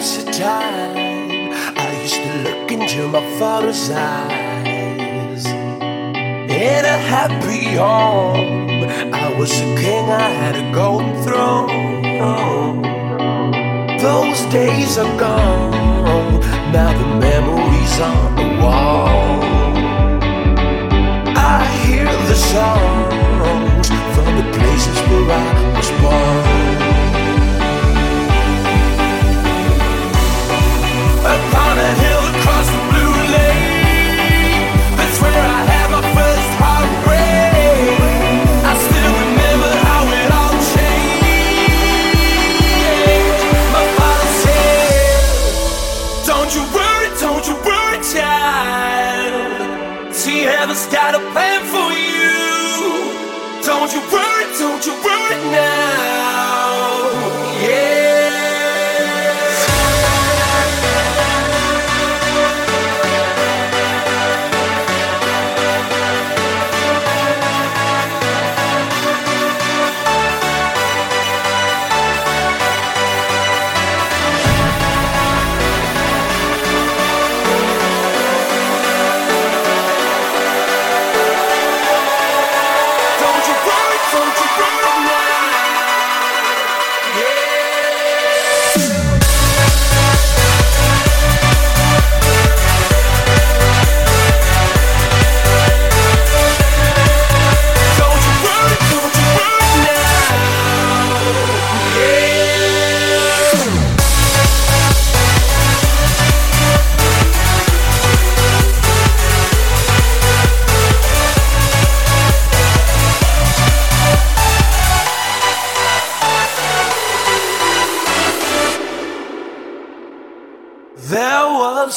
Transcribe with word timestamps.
was 0.00 0.16
a 0.16 0.32
time 0.32 1.52
I 1.76 2.00
used 2.00 2.14
to 2.14 2.32
look 2.44 2.72
into 2.72 3.06
my 3.08 3.20
father's 3.38 3.90
eyes. 3.90 5.44
In 5.44 6.82
a 6.96 6.98
happy 7.14 7.76
home, 7.76 8.88
I 9.12 9.34
was 9.38 9.52
a 9.60 9.68
king, 9.76 10.08
I 10.08 10.30
had 10.42 10.56
a 10.56 10.72
golden 10.72 11.12
throne. 11.22 12.80
Those 13.98 14.40
days 14.46 14.96
are 14.96 15.18
gone, 15.18 16.40
now 16.72 16.90
the 17.00 17.08
memories 17.28 17.94
on 18.00 18.36
the 18.40 18.48
wall. 18.62 19.42
I 21.36 21.60
hear 21.84 22.10
the 22.30 22.38
songs 22.54 23.88
from 24.14 24.30
the 24.40 24.46
places 24.56 24.98
where 25.08 25.30
I 25.30 25.76
was 25.76 25.90
born. 26.00 26.79
Upon 31.50 31.78
a 31.78 31.94
hill 31.94 32.22
across 32.34 32.79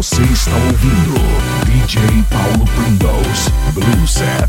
Você 0.00 0.22
está 0.22 0.56
ouvindo 0.56 1.12
DJ 1.66 2.00
Paulo 2.30 2.64
Pringles 2.74 3.50
Blue 3.74 4.08
Set. 4.08 4.48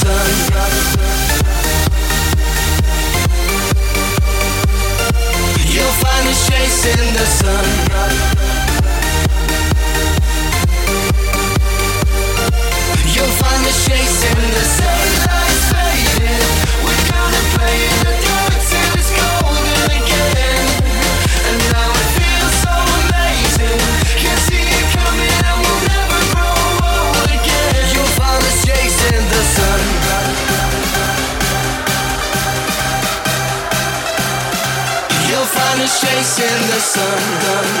sun. 0.00 0.30
You'll 5.72 5.96
find 6.02 6.28
us 6.28 6.48
chasing 6.48 7.14
the 7.14 7.26
sun. 7.26 7.85
sun, 36.96 37.20
sun. 37.42 37.75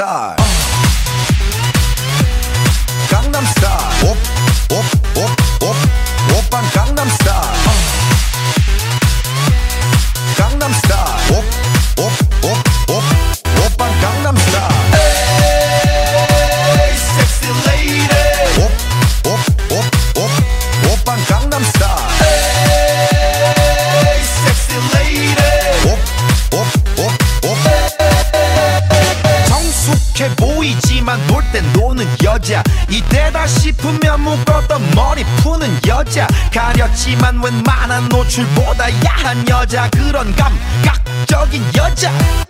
Style. 0.00 0.34
Gangnam 3.10 3.44
Style. 3.46 4.10
Op, 4.10 4.16
op, 4.72 4.84
op, 5.14 5.30
op, 5.68 5.76
op, 6.38 6.64
Gangnam 6.72 7.08
Style. 7.10 7.59
여자. 41.76 42.49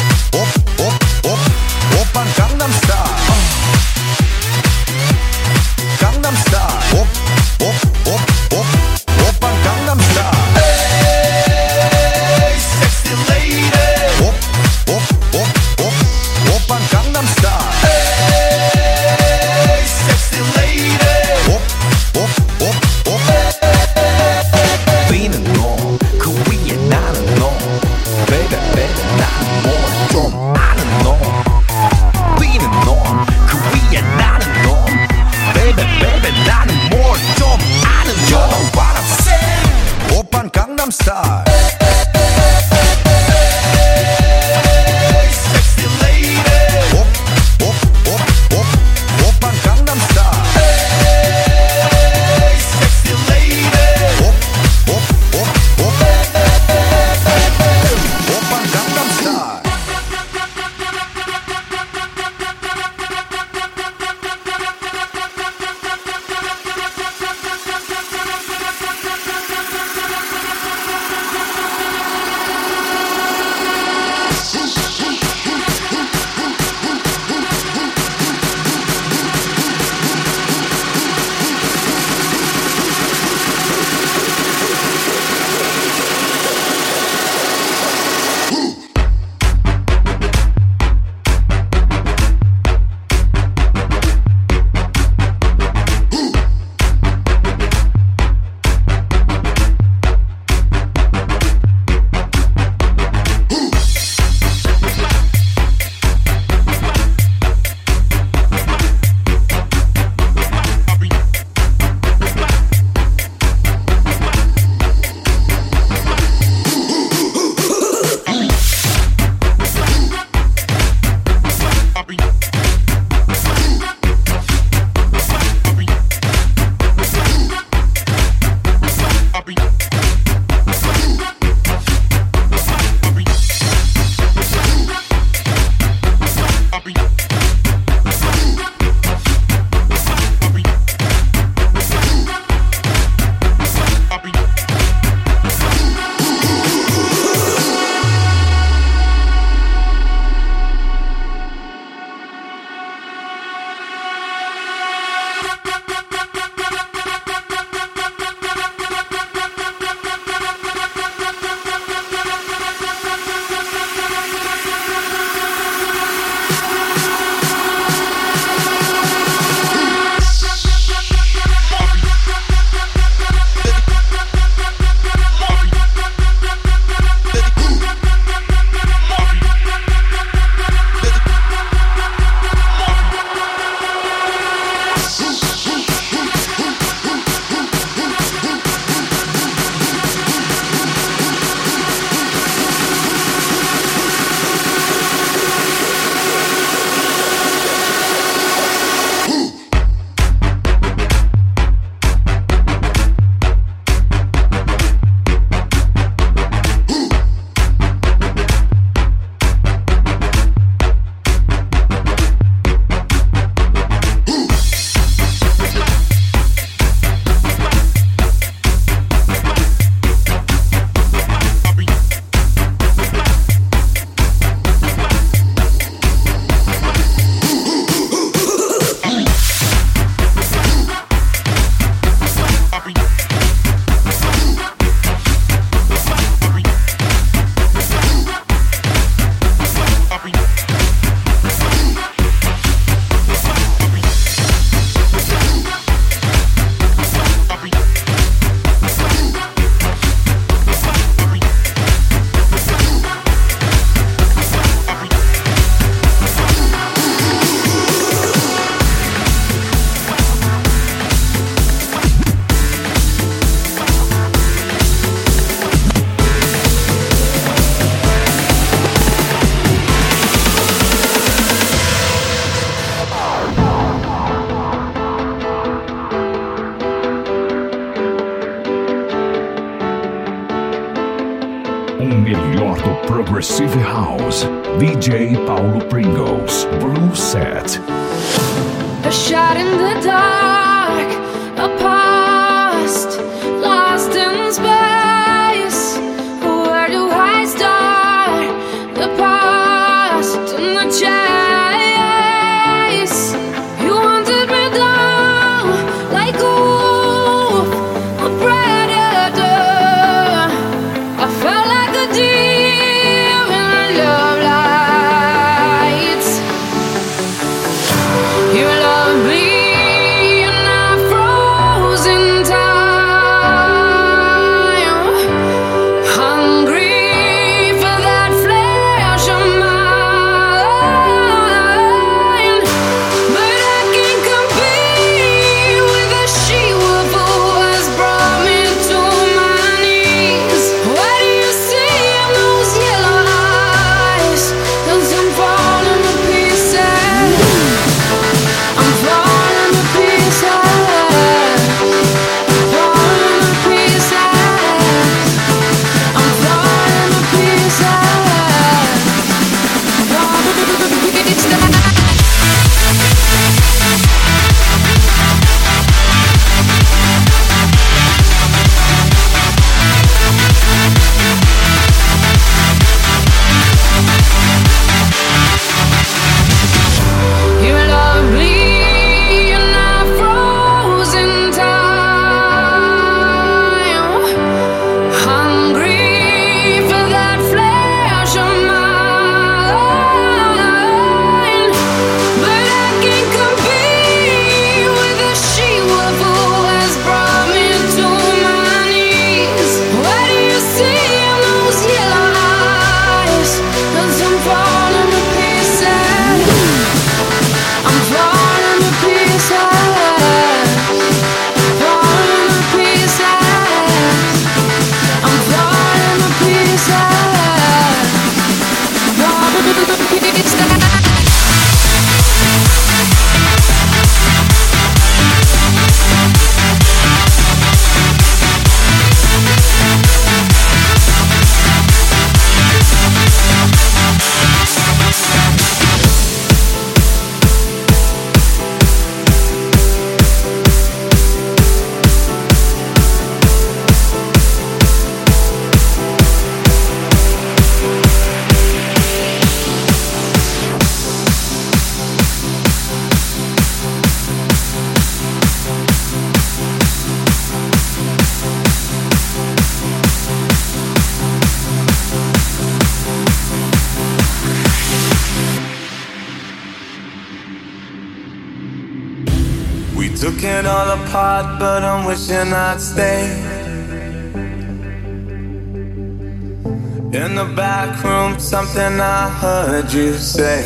you 479.93 480.13
say 480.13 480.61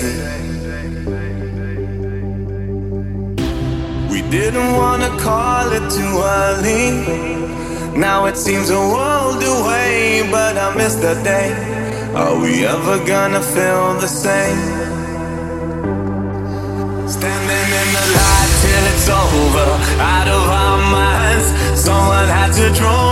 we 4.11 4.21
didn't 4.29 4.73
want 4.73 5.01
to 5.01 5.09
call 5.17 5.71
it 5.71 5.89
too 5.89 6.15
early. 6.39 7.97
Now 7.97 8.25
it 8.25 8.37
seems 8.37 8.69
a 8.69 8.79
world 8.79 9.41
away, 9.41 10.27
but 10.29 10.57
I 10.57 10.75
miss 10.75 10.95
that 10.95 11.23
day. 11.23 11.49
Are 12.13 12.39
we 12.39 12.65
ever 12.67 13.03
gonna 13.03 13.41
feel 13.41 13.95
the 13.99 14.07
same? 14.07 14.61
Standing 17.07 17.69
in 17.81 17.87
the 17.97 18.05
light 18.17 18.51
till 18.61 18.85
it's 18.93 19.09
over, 19.09 19.69
out 20.01 20.27
of 20.27 20.43
our 20.61 20.79
minds. 20.99 21.47
Someone 21.79 22.27
had 22.27 22.51
to 22.53 22.79
draw. 22.79 23.04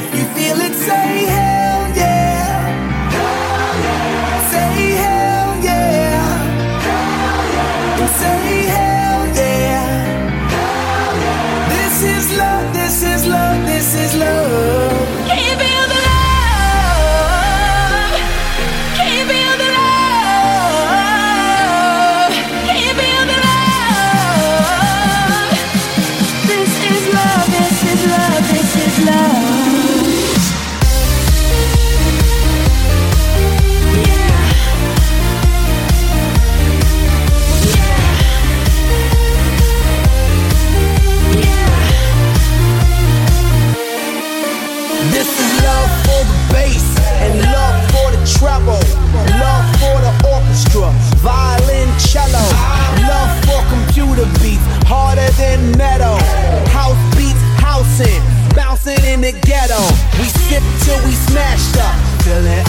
If 0.00 0.04
you 0.14 0.24
feel 0.36 0.60
it, 0.60 0.74
say 0.74 1.24
hell 1.26 1.47
till 60.88 61.04
we 61.04 61.12
smashed 61.12 61.76
up. 61.76 62.67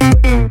Mm-mm. 0.00 0.43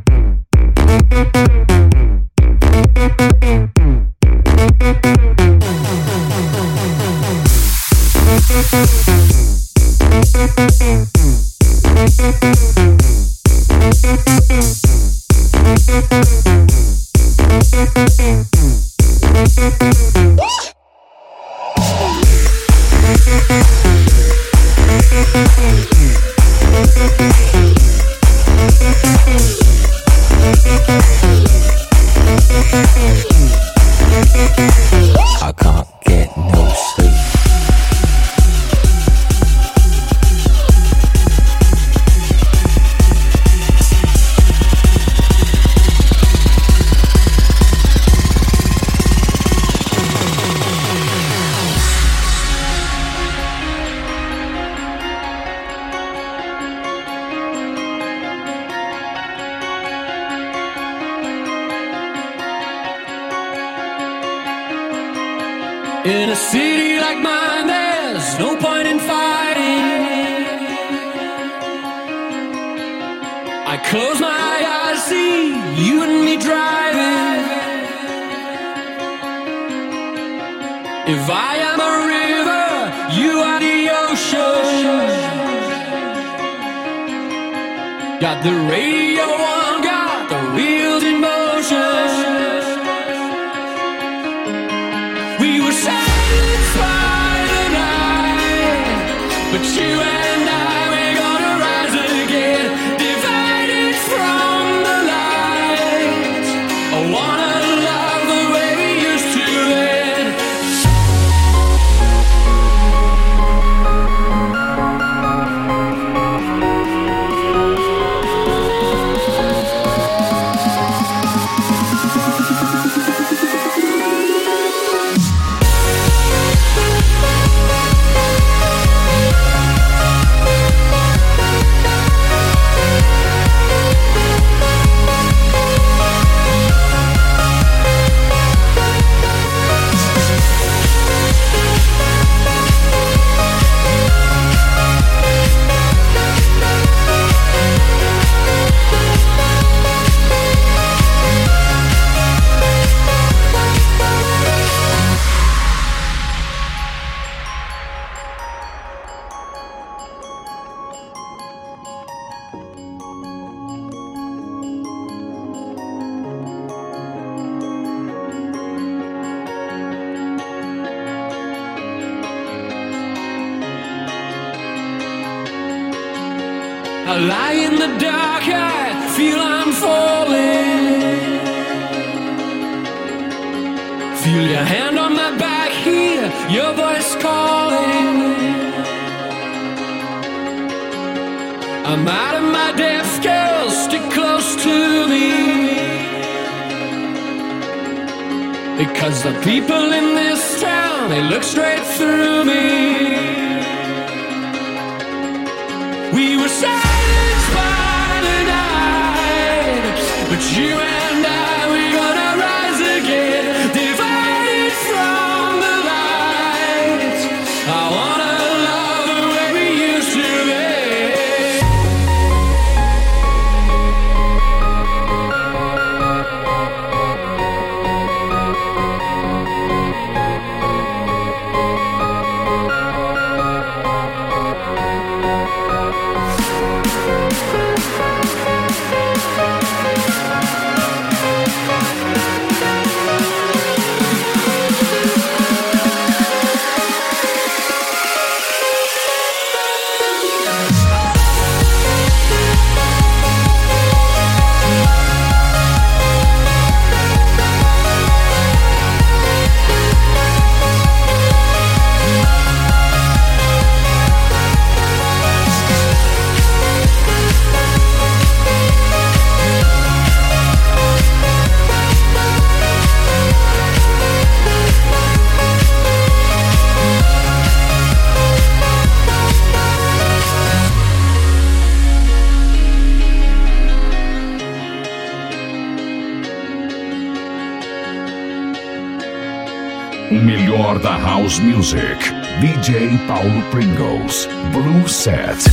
house 291.34 291.42
music. 291.42 291.98
DJ 292.42 292.98
Paulo 293.08 293.42
Pringles, 293.50 294.28
Blue 294.52 294.88
Set. 294.88 295.53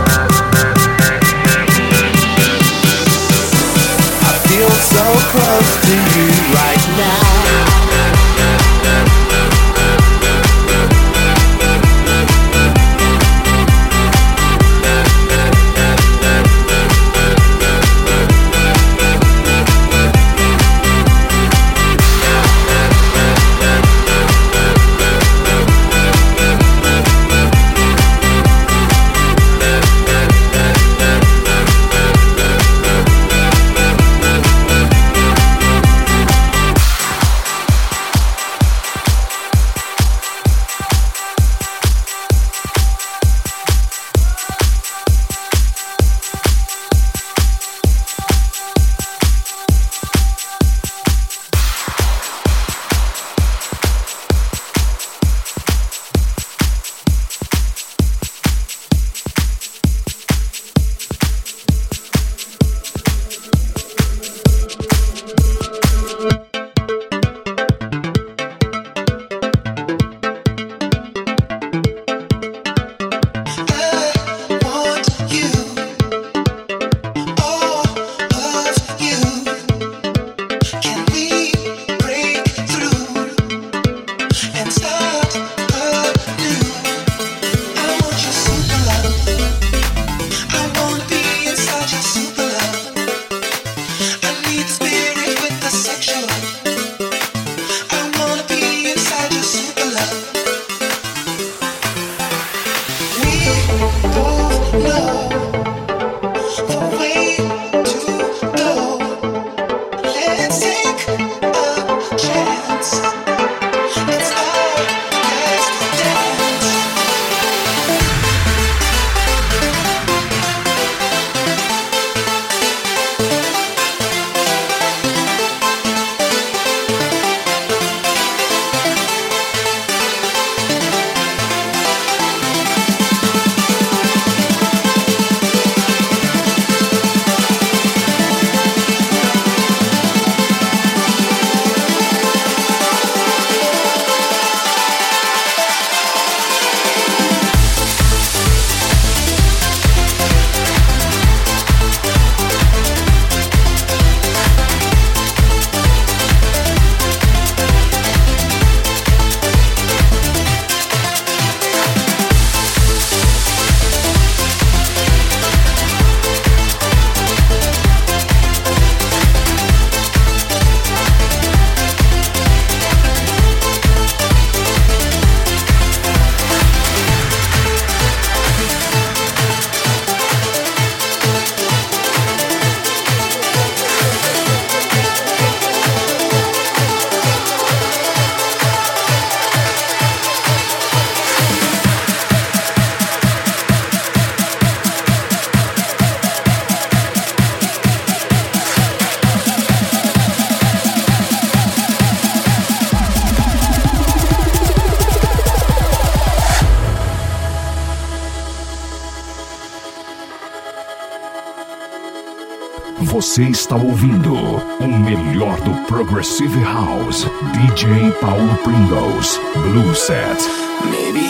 Você 213.31 213.43
está 213.43 213.77
ouvindo 213.77 214.33
o 214.33 214.87
melhor 214.99 215.57
do 215.61 215.73
Progressive 215.85 216.61
House. 216.65 217.25
DJ 217.53 218.11
Paulo 218.19 218.57
Pringles. 218.57 219.39
Blue 219.53 219.95
Set. 219.95 220.37
Maybe 220.83 221.21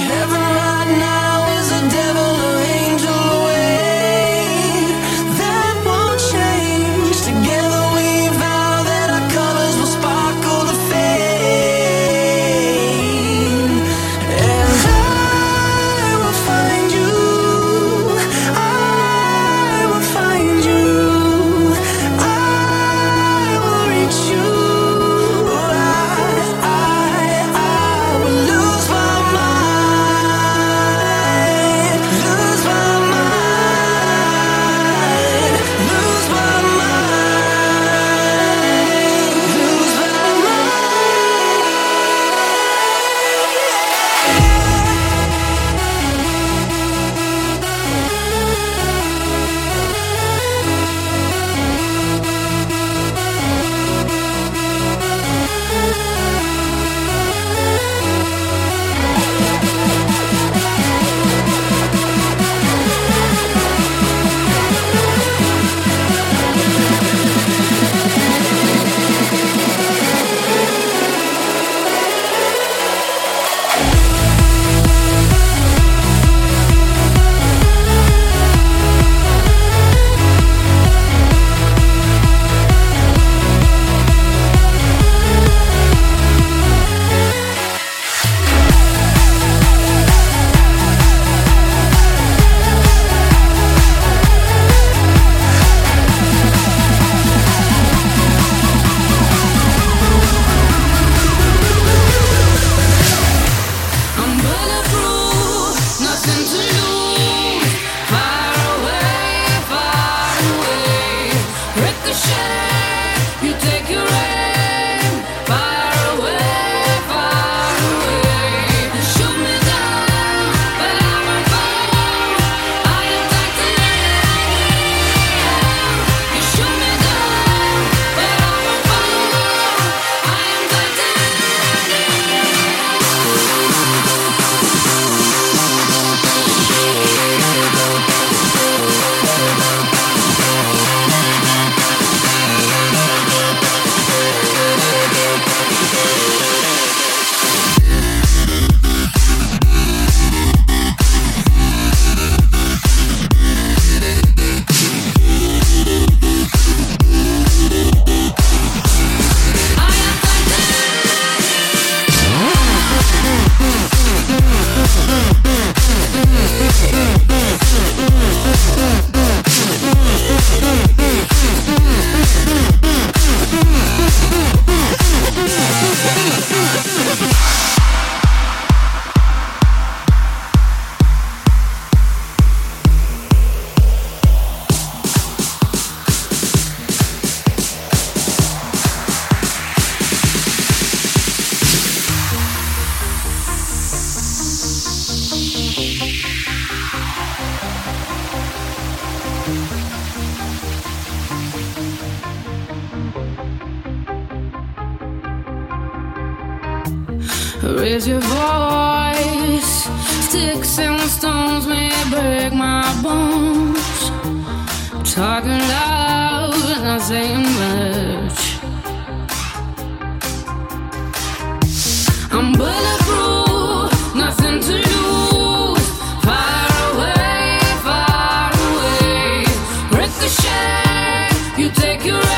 take 231.76 232.06
your 232.06 232.31